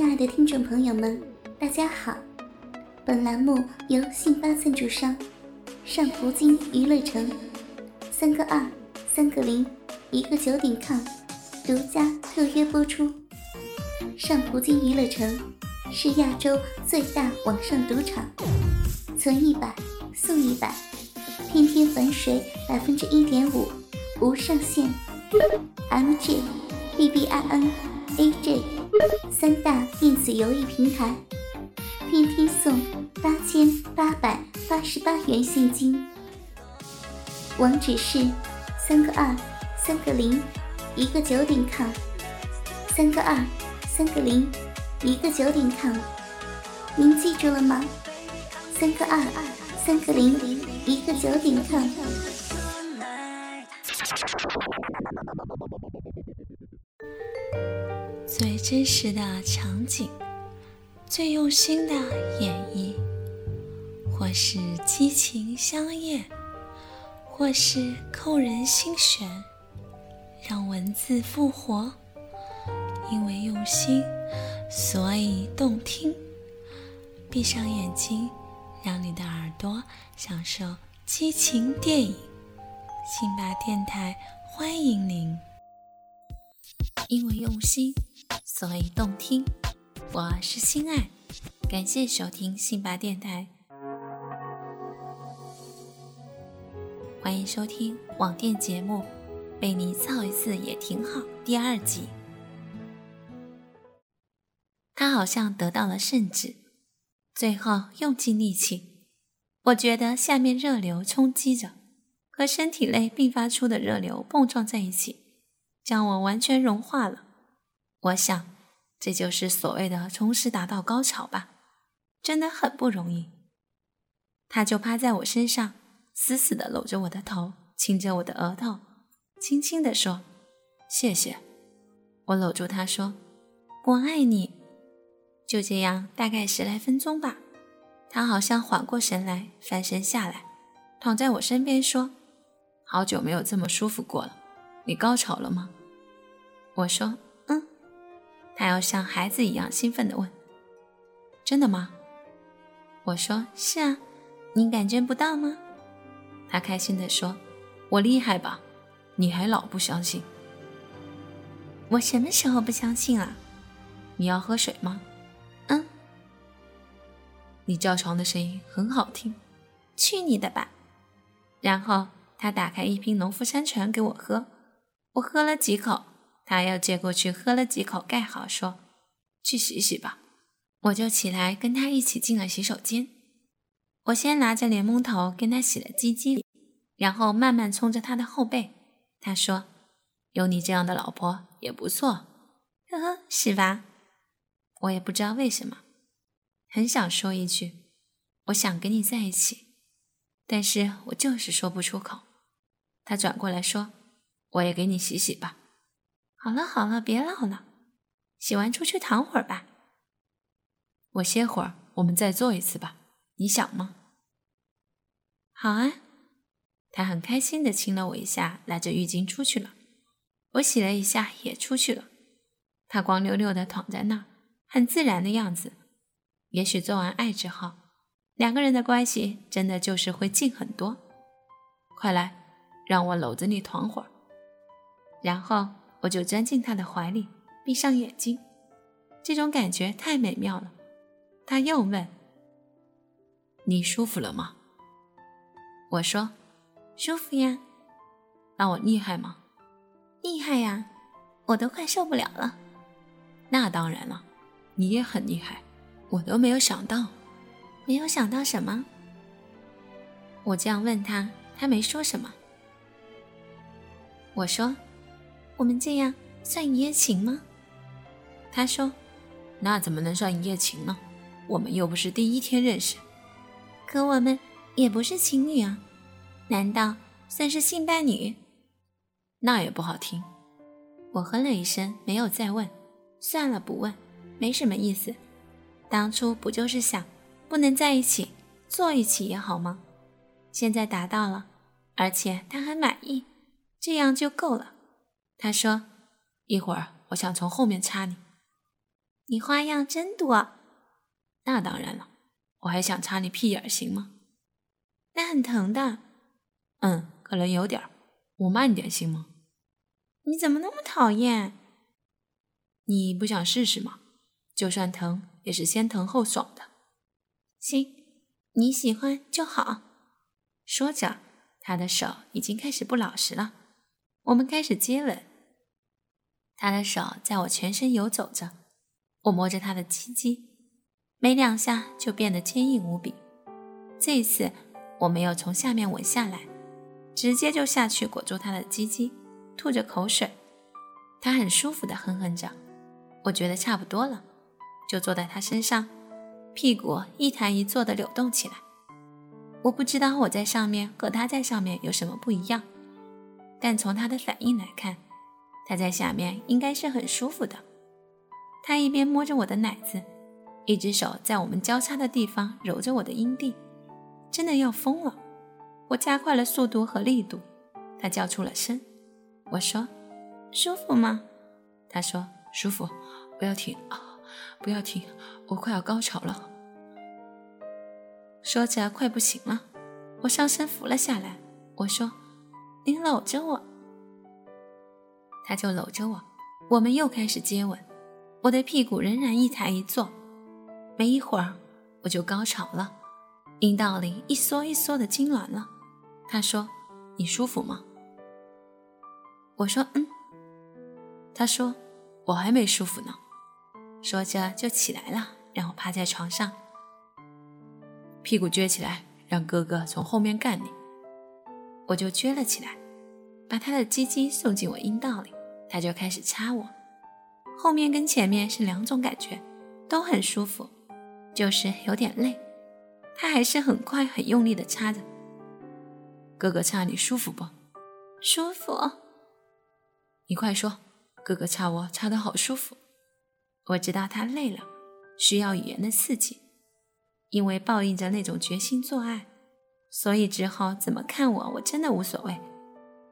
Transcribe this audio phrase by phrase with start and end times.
[0.00, 1.20] 亲爱的听众朋友们，
[1.58, 2.16] 大家好！
[3.04, 5.14] 本栏目由信发赞助商
[5.84, 7.30] 上葡京娱乐城
[8.10, 8.66] 三个二
[9.12, 9.66] 三个零
[10.10, 11.00] 一个九点 com
[11.66, 13.12] 独家特约播出。
[14.16, 15.38] 上葡京娱乐城
[15.92, 18.24] 是亚洲最大网上赌场，
[19.18, 19.70] 存一百
[20.14, 20.74] 送一百，
[21.52, 23.68] 天天返水百分之一点五，
[24.18, 24.88] 无上限。
[25.90, 26.38] MJ、
[26.96, 27.68] BBIN、
[28.16, 28.79] AJ。
[29.30, 31.14] 三大电子游戏平台，
[32.10, 32.78] 天天送
[33.22, 36.08] 八千八百八十八元现金。
[37.58, 38.26] 网址是
[38.78, 39.36] 三个二
[39.76, 40.42] 三个零
[40.96, 41.88] 一个九点 com，
[42.88, 43.36] 三个二
[43.88, 44.50] 三个零
[45.02, 45.96] 一个九点 com，
[46.96, 47.84] 您记住了吗？
[48.78, 49.22] 三个二
[49.84, 50.34] 三个零
[50.84, 51.88] 一个九点 com。
[58.40, 60.08] 最真实的场景，
[61.06, 61.92] 最用心的
[62.40, 62.94] 演绎，
[64.10, 66.24] 或是激情相艳，
[67.26, 69.28] 或是扣人心弦，
[70.48, 71.92] 让文字复活。
[73.12, 74.02] 因为用心，
[74.70, 76.14] 所以动听。
[77.28, 78.30] 闭上眼睛，
[78.82, 79.84] 让你的耳朵
[80.16, 80.64] 享受
[81.04, 82.16] 激情电影。
[83.06, 85.38] 辛巴电台欢迎您。
[87.10, 87.92] 因为用心。
[88.44, 89.44] 所以动听，
[90.12, 91.10] 我是心爱，
[91.68, 93.48] 感谢收听信巴电台，
[97.20, 98.98] 欢迎收听网店节目
[99.58, 102.02] 《被你造一次也挺好》第二集。
[104.94, 106.54] 他好像得到了圣旨，
[107.34, 109.02] 最后用尽力气，
[109.64, 111.72] 我觉得下面热流冲击着，
[112.30, 115.29] 和身体内并发出的热流碰撞在一起，
[115.90, 117.24] 将我完全融化了。
[118.00, 118.46] 我想，
[119.00, 121.48] 这就是所谓的同时达到高潮吧，
[122.22, 123.28] 真的很不容易。
[124.48, 125.72] 他就趴在我身上，
[126.14, 128.78] 死死地搂着我的头，亲着我的额头，
[129.40, 130.20] 轻轻地说
[130.88, 131.38] ：“谢谢。”
[132.26, 133.14] 我搂住他说
[133.86, 134.52] ：“我爱你。”
[135.48, 137.36] 就这样，大概十来分钟吧。
[138.08, 140.44] 他好像缓过神来，翻身下来，
[141.00, 142.12] 躺在我身边说
[142.86, 144.36] ：“好久没有这么舒服过了，
[144.84, 145.68] 你高潮了吗？”
[146.74, 147.18] 我说。
[147.46, 147.66] 嗯
[148.56, 150.30] 他要像孩子一样兴奋地问
[151.44, 151.90] ：“真的吗？”
[153.04, 153.96] 我说：“是啊，
[154.52, 155.56] 你感觉不到吗？”
[156.46, 157.36] 他开心地说
[157.88, 158.60] ：“我厉害吧？
[159.16, 160.22] 你还老不相信？
[161.88, 163.34] 我什么时候不相信了？
[164.16, 165.00] 你要喝水吗？
[165.68, 165.86] 嗯。
[167.64, 169.34] 你叫床的声音很好听，
[169.96, 170.70] 去你的吧！”
[171.62, 174.44] 然后他打开一瓶农夫山泉给我喝，
[175.14, 176.04] 我喝了几口。
[176.50, 178.80] 他又接过去喝了几口，盖好说
[179.40, 180.18] ：“去洗洗吧。”
[180.82, 183.06] 我就起来跟他一起进了洗手间。
[184.06, 186.44] 我先拿着莲蓬头跟他洗了鸡鸡，
[186.96, 188.72] 然后慢慢冲着他的后背。
[189.20, 189.66] 他说
[190.32, 192.26] ：“有你这样的老婆也不错，
[192.90, 193.84] 呵呵，是吧？”
[194.82, 195.82] 我也不知道为什么，
[196.68, 197.74] 很想说一句
[198.46, 199.68] ：“我想跟你在一起。”
[200.48, 202.22] 但是我就是说不出口。
[203.04, 203.92] 他转过来说
[204.50, 205.58] ：“我也给你洗洗吧。”
[206.42, 207.64] 好了好了，别闹了，
[208.38, 209.66] 洗完出去躺会儿吧。
[211.12, 212.96] 我歇会儿，我们再做一次吧。
[213.36, 213.94] 你想吗？
[215.52, 215.92] 好啊。
[216.92, 219.74] 他很开心的亲了我一下，拿着浴巾出去了。
[220.52, 222.04] 我洗了一下，也出去了。
[222.88, 224.24] 他光溜溜的躺在那儿，
[224.66, 225.74] 很自然的样子。
[226.48, 227.72] 也许做完爱之后，
[228.34, 230.96] 两个人的关系真的就是会近很多。
[231.98, 232.46] 快来，
[232.86, 234.08] 让我搂着你躺会儿，
[235.22, 235.68] 然后。
[236.00, 237.28] 我就钻进他的怀里，
[237.64, 238.38] 闭上眼睛，
[239.22, 240.72] 这种感觉太美妙了。
[241.46, 242.06] 他又问
[243.64, 244.56] ：“你舒服了吗？”
[245.90, 246.30] 我说
[246.96, 247.58] ：“舒服呀。”
[248.56, 249.38] 那我厉害吗？
[250.22, 250.86] 厉害呀，
[251.46, 252.56] 我都快受不了了。
[253.48, 254.22] 那当然了，
[254.74, 255.62] 你也很厉害，
[256.08, 257.06] 我都没有想到。
[257.86, 258.84] 没有想到什么？
[260.44, 262.32] 我这样问他，他没说什么。
[264.34, 264.74] 我说。
[265.60, 267.42] 我们这样算一夜情吗？
[268.50, 268.90] 他说
[269.60, 270.96] ：“那怎么能算一夜情呢？
[271.46, 272.96] 我们又不是第一天认识。
[273.86, 274.38] 可我们
[274.74, 275.78] 也不是情侣啊，
[276.48, 276.96] 难道
[277.28, 278.34] 算是性伴侣？
[279.40, 280.22] 那也不好听。
[281.12, 282.66] 我哼了一声，没有再问。
[283.20, 283.92] 算了，不问，
[284.38, 285.14] 没什么意思。
[285.90, 287.04] 当初不就是想，
[287.50, 288.30] 不能在一起，
[288.66, 289.80] 坐一起也好吗？
[290.52, 291.48] 现在达到了，
[291.96, 293.26] 而且他还满意，
[293.78, 294.72] 这样就够了。
[295.42, 295.86] 他说
[296.44, 298.16] ：“一会儿我想从后面插你。”
[299.26, 300.48] 你花样真多。
[301.44, 302.08] 那当然了，
[302.60, 304.10] 我还想插你屁眼，行吗？
[305.14, 305.98] 那很疼的。
[306.80, 307.88] 嗯，可能有点儿。
[308.36, 309.26] 我慢点行吗？
[310.24, 311.54] 你怎么那么讨厌？
[312.84, 314.00] 你不想试试吗？
[314.54, 316.64] 就算疼，也是先疼后爽的。
[317.58, 317.86] 行，
[318.52, 319.80] 你喜欢就好。
[320.66, 321.16] 说着，
[321.62, 323.54] 他的手已经开始不老实了。
[324.24, 325.24] 我们开始接吻，
[326.62, 328.50] 他的手在我全身游走着。
[329.22, 330.44] 我摸着他的鸡鸡，
[331.18, 333.14] 没两下就变得坚硬无比。
[333.98, 334.52] 这一次，
[334.98, 336.40] 我没有从下面吻下来，
[337.14, 339.10] 直接就下去裹住他的鸡鸡，
[339.56, 340.30] 吐着口水。
[341.22, 342.50] 他很舒服的哼哼着。
[343.24, 344.22] 我觉得差不多了，
[344.86, 345.88] 就坐在他身上，
[346.52, 348.54] 屁股一抬一坐的扭动起来。
[349.62, 352.62] 我不知道我在上面和他在上面有什么不一样，
[353.58, 354.96] 但从他的反应来看，
[355.70, 357.54] 他在下面应该是很舒服的。
[358.64, 360.02] 他一边摸着我的奶子，
[360.66, 363.54] 一只手在我们交叉的地方揉着我的阴蒂，
[364.32, 365.14] 真的要疯了。
[365.86, 367.38] 我加快了速度和力度，
[368.00, 368.80] 他叫出了声。
[369.52, 369.86] 我说
[370.50, 371.22] ：“舒服吗？”
[371.88, 372.88] 他说：“舒服。”
[373.38, 374.18] 不要停啊！
[374.58, 375.04] 不要停，
[375.46, 376.50] 我快要高潮了。
[378.42, 379.60] 说着，快不行了，
[380.22, 381.36] 我上身扶了下来。
[381.76, 382.10] 我说
[382.84, 383.66] ：“你搂着我。”
[385.50, 386.22] 他就搂着我。
[386.68, 387.76] 我们又开始接吻，
[388.40, 390.08] 我的屁股仍然一抬一坐。
[390.96, 391.52] 没一会儿，
[392.04, 392.92] 我就高潮了，
[393.58, 395.68] 阴道里一缩一缩的痉挛了。
[396.28, 396.68] 他说
[397.18, 397.82] ：“你舒服吗？”
[399.58, 400.06] 我说：“嗯。”
[401.34, 401.74] 他说
[402.26, 403.12] ：“我还没舒服呢。”
[404.02, 406.52] 说着就起来了，让我趴在床上，
[408.22, 410.70] 屁股撅起来，让哥哥从后面干你。
[411.88, 412.76] 我就撅了起来，
[413.48, 415.34] 把他的鸡鸡送进我阴道里，
[415.70, 416.68] 他就开始插我。
[417.56, 419.40] 后面跟前面是两种感觉，
[419.88, 420.68] 都很舒服，
[421.32, 422.38] 就是有点累。
[423.16, 425.00] 他还是很快很用力的插着。
[426.36, 427.44] 哥哥插你舒服不？
[428.20, 428.72] 舒服。
[430.28, 430.78] 你快说，
[431.24, 432.76] 哥哥插我插的好舒服。
[433.66, 434.64] 我知道他累了，
[435.18, 436.38] 需要语言的刺激，
[437.28, 439.26] 因为报应着那种决心做爱，
[439.90, 442.40] 所以之后怎么看我，我真的无所谓。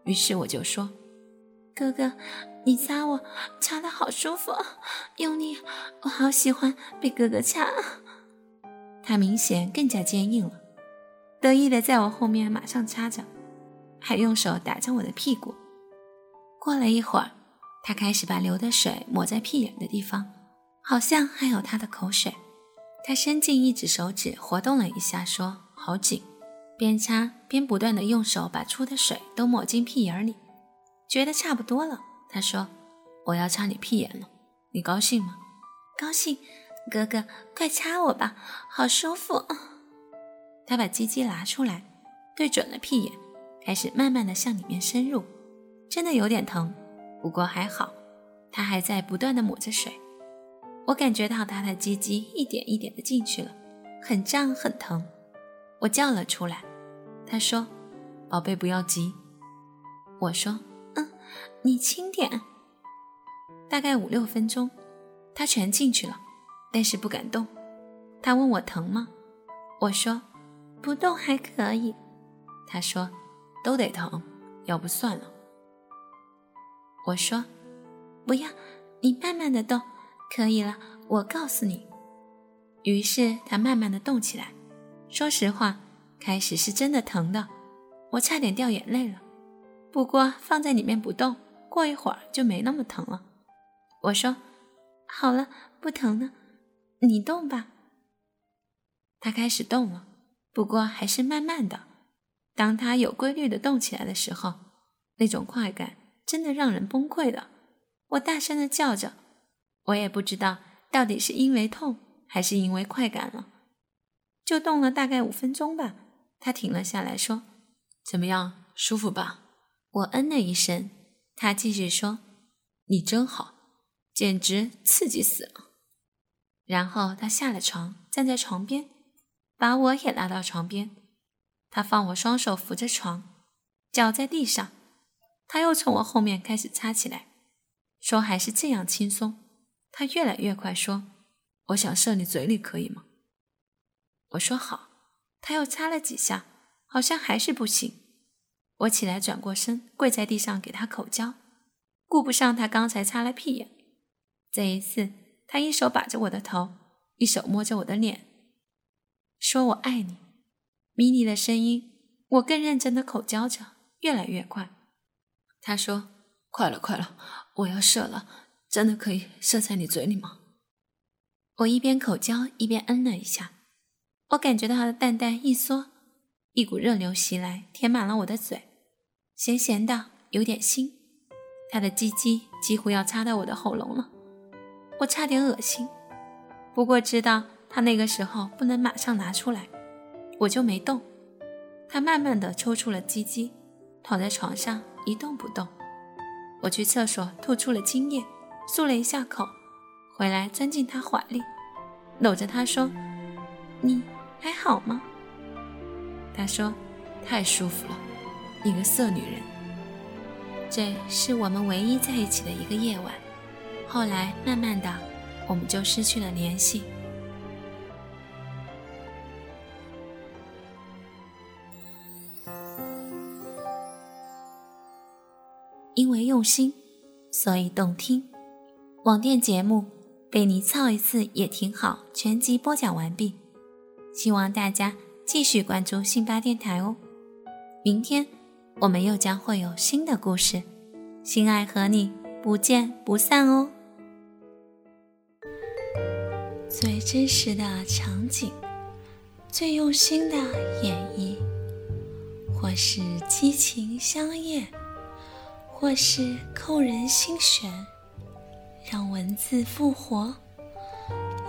[0.04, 0.88] 于是我就说
[1.78, 2.12] ：“哥哥，
[2.64, 3.20] 你擦我，
[3.60, 4.50] 擦的好舒服，
[5.18, 5.58] 用力，
[6.02, 7.68] 我好喜欢被哥哥擦。”
[9.00, 10.60] 他明显更加坚硬了，
[11.40, 13.22] 得意的在我后面马上擦着，
[14.00, 15.54] 还用手打着我的屁股。
[16.58, 17.30] 过了一会儿，
[17.84, 20.32] 他开始把流的水抹在屁眼的地方。
[20.82, 22.34] 好像还有他的口水，
[23.04, 26.24] 他伸进一只手指，活动了一下，说：“好紧。”
[26.76, 30.34] 边擦边不断的用手把出的水都抹进屁眼里，
[31.08, 32.00] 觉得差不多了。
[32.28, 32.68] 他说
[33.26, 34.28] ：“我要擦你屁眼了，
[34.72, 35.36] 你高兴吗
[35.98, 36.38] ？”“高兴。
[36.90, 37.24] ”“哥哥，
[37.54, 38.36] 快擦我吧，
[38.70, 39.44] 好舒服。”
[40.66, 41.82] 他把鸡鸡拿出来，
[42.36, 43.12] 对准了屁眼，
[43.62, 45.22] 开始慢慢的向里面深入，
[45.90, 46.72] 真的有点疼，
[47.20, 47.92] 不过还好，
[48.50, 49.92] 他还在不断的抹着水。
[50.86, 53.54] 我感觉到他的鸡鸡一点一点的进去了，
[54.02, 55.04] 很胀很疼，
[55.80, 56.64] 我叫了出来。
[57.26, 57.66] 他说
[58.30, 59.12] ：“宝贝，不要急。”
[60.20, 60.58] 我说：“，
[61.62, 62.40] 你轻点。”
[63.68, 64.70] 大概五六分钟，
[65.34, 66.20] 他全进去了，
[66.72, 67.46] 但是不敢动。
[68.22, 69.08] 他问我疼吗？
[69.80, 70.22] 我说
[70.82, 71.94] ：“不动还可以。”
[72.66, 73.10] 他说
[73.62, 74.22] ：“都得疼，
[74.64, 75.30] 要不算了。”
[77.06, 77.44] 我说
[78.26, 78.48] ：“不要，
[79.00, 79.80] 你慢慢的动。”
[80.34, 80.76] 可以了，
[81.08, 81.86] 我告诉你。
[82.82, 84.52] 于是他慢慢的动起来。
[85.08, 85.80] 说实话，
[86.20, 87.48] 开始是真的疼的，
[88.10, 89.22] 我差点掉眼泪了。
[89.92, 91.36] 不过放在里面不动，
[91.68, 93.24] 过一会儿就没那么疼了。
[94.02, 94.36] 我说
[95.08, 95.48] ：“好了，
[95.80, 96.30] 不疼了，
[97.00, 97.68] 你动吧。”
[99.20, 100.06] 他开始动了，
[100.52, 101.80] 不过还是慢慢的。
[102.54, 104.54] 当他有规律的动起来的时候，
[105.16, 107.48] 那种快感真的让人崩溃的。
[108.10, 109.14] 我大声的叫着。
[109.84, 110.58] 我也不知道
[110.90, 113.46] 到底是因为痛还是因为快感了，
[114.44, 115.94] 就动了大概五分钟吧。
[116.38, 117.42] 他停了下来，说
[118.04, 119.40] ：“怎么样，舒服吧？”
[119.90, 120.90] 我嗯了一声。
[121.34, 122.18] 他继续说
[122.86, 123.54] ：“你真好，
[124.12, 125.70] 简直刺激死了。”
[126.66, 128.90] 然后他下了床，站在床边，
[129.56, 130.90] 把我也拉到床边。
[131.70, 133.44] 他放我双手扶着床，
[133.92, 134.70] 脚在地上。
[135.46, 137.28] 他又从我后面开始擦起来，
[138.00, 139.44] 说还是这样轻松。
[139.92, 141.04] 他越来越快，说
[141.68, 143.04] ：“我想射你嘴里，可以吗？”
[144.30, 144.88] 我说好。
[145.40, 146.46] 他又擦了几下，
[146.86, 148.07] 好像还是不行。
[148.78, 151.34] 我起来，转过身，跪在地上给他口交，
[152.06, 153.68] 顾不上他刚才擦了屁眼。
[154.50, 155.10] 这一次，
[155.46, 156.70] 他一手把着我的头，
[157.16, 158.24] 一手摸着我的脸，
[159.38, 160.16] 说我爱你。
[160.94, 161.92] 迷离的声音，
[162.28, 163.66] 我更认真的口交着，
[164.00, 164.70] 越来越快。
[165.60, 166.08] 他说
[166.50, 167.16] ：“快了，快了，
[167.56, 168.28] 我要射了，
[168.68, 170.38] 真的可以射在你嘴里吗？”
[171.58, 173.52] 我一边口交一边嗯了一下。
[174.30, 175.86] 我感觉到他的蛋蛋一缩，
[176.52, 178.67] 一股热流袭来，填满了我的嘴，
[179.38, 180.90] 咸咸的，有点腥。
[181.70, 184.08] 他的鸡鸡几乎要插到我的喉咙了，
[184.98, 185.88] 我差点恶心。
[186.74, 189.68] 不过知道他那个时候不能马上拿出来，
[190.40, 191.00] 我就没动。
[191.88, 193.52] 他慢慢的抽出了鸡鸡，
[194.02, 195.68] 躺在床上一动不动。
[196.60, 198.24] 我去厕所吐出了精液，
[198.66, 199.46] 漱了一下口，
[200.16, 201.40] 回来钻进他怀里，
[202.18, 202.90] 搂着他说
[203.80, 204.02] ：“你。”
[204.40, 205.00] 还好吗？
[206.34, 206.74] 他说
[207.24, 207.96] ：“太舒服了，
[208.64, 209.40] 一个色女人。”
[210.70, 213.14] 这是我们唯一在一起的一个夜晚。
[213.86, 214.94] 后来慢慢的，
[215.46, 216.82] 我们就失去了联系。
[225.94, 226.74] 因为用心，
[227.32, 228.22] 所以动听。
[229.04, 229.84] 网店节目
[230.30, 232.00] 被你操一次也挺好。
[232.12, 233.34] 全集播讲完毕。
[234.14, 236.94] 希望大家继续关注信巴电台哦，
[237.84, 238.26] 明天
[238.80, 240.62] 我们又将会有新的故事，
[241.24, 243.68] 心爱和你不见不散哦。
[246.70, 248.52] 最真实的场景，
[249.50, 250.36] 最用心的
[250.80, 251.34] 演绎，
[252.54, 254.64] 或是激情相艳，
[255.66, 257.68] 或是扣人心弦，
[258.88, 260.32] 让文字复活，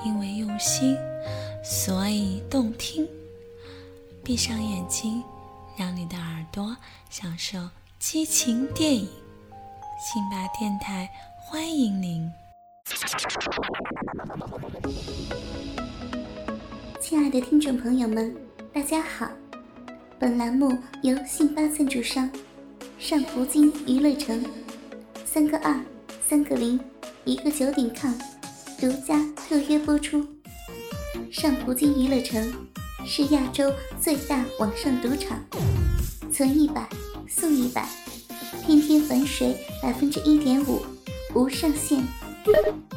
[0.03, 0.97] 因为用心。
[1.63, 3.07] 所以动听，
[4.23, 5.21] 闭上眼睛，
[5.79, 6.75] 让你的耳朵
[7.09, 7.57] 享受
[7.99, 9.07] 激情电影。
[9.97, 12.29] 辛巴电台欢迎您，
[16.99, 18.35] 亲爱的听众朋友们，
[18.73, 19.29] 大家好。
[20.19, 22.29] 本栏目由信巴赞助商
[22.97, 24.45] 上葡京娱乐城
[25.23, 25.79] 三个二
[26.27, 26.77] 三个零
[27.23, 28.11] 一个九点 com
[28.77, 30.27] 独家特约播出。
[31.31, 32.53] 上葡京娱乐城
[33.05, 35.39] 是亚洲最大网上赌场，
[36.39, 36.87] 存一百
[37.27, 37.85] 送一百，
[38.65, 40.81] 天天还水百分之一点五，
[41.35, 42.01] 无上限。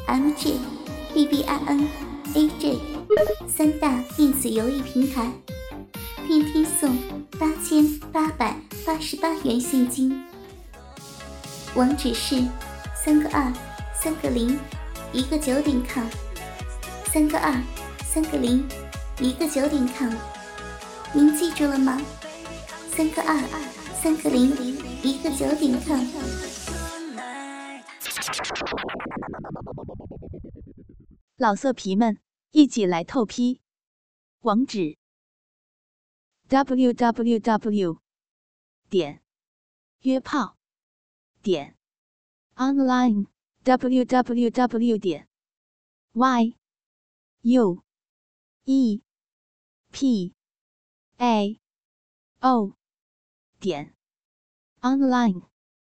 [0.07, 0.59] MJ、
[1.13, 1.89] BBIN、
[2.35, 2.79] AJ
[3.49, 5.29] 三大电子游艺平台，
[6.25, 6.97] 天天送
[7.37, 8.57] 八千八百
[8.87, 10.25] 八十八元现金。
[11.75, 12.41] 网址是
[12.95, 13.53] 三个二
[13.93, 14.57] 三个零
[15.13, 16.07] 一个九点 com，
[17.13, 17.53] 三个二。
[18.05, 18.65] 三个零，
[19.19, 20.13] 一个九点 com，
[21.13, 22.01] 您记住了吗？
[22.95, 23.39] 三个二，
[24.03, 24.51] 三个零，
[25.03, 25.99] 一个九点 com。
[31.37, 32.21] 老色皮们，
[32.51, 33.63] 一起来透批，
[34.41, 34.99] 网址
[36.49, 38.03] ：w w w.
[38.91, 39.23] 点
[40.01, 40.59] 约炮
[41.41, 41.79] 点
[42.57, 43.27] online
[43.63, 44.99] w w w.
[44.99, 45.29] 点
[46.13, 46.57] y
[47.41, 47.83] u。
[48.65, 49.03] e
[49.91, 50.35] p
[51.17, 51.61] a
[52.41, 52.77] o
[53.63, 53.95] 点
[54.81, 55.52] online。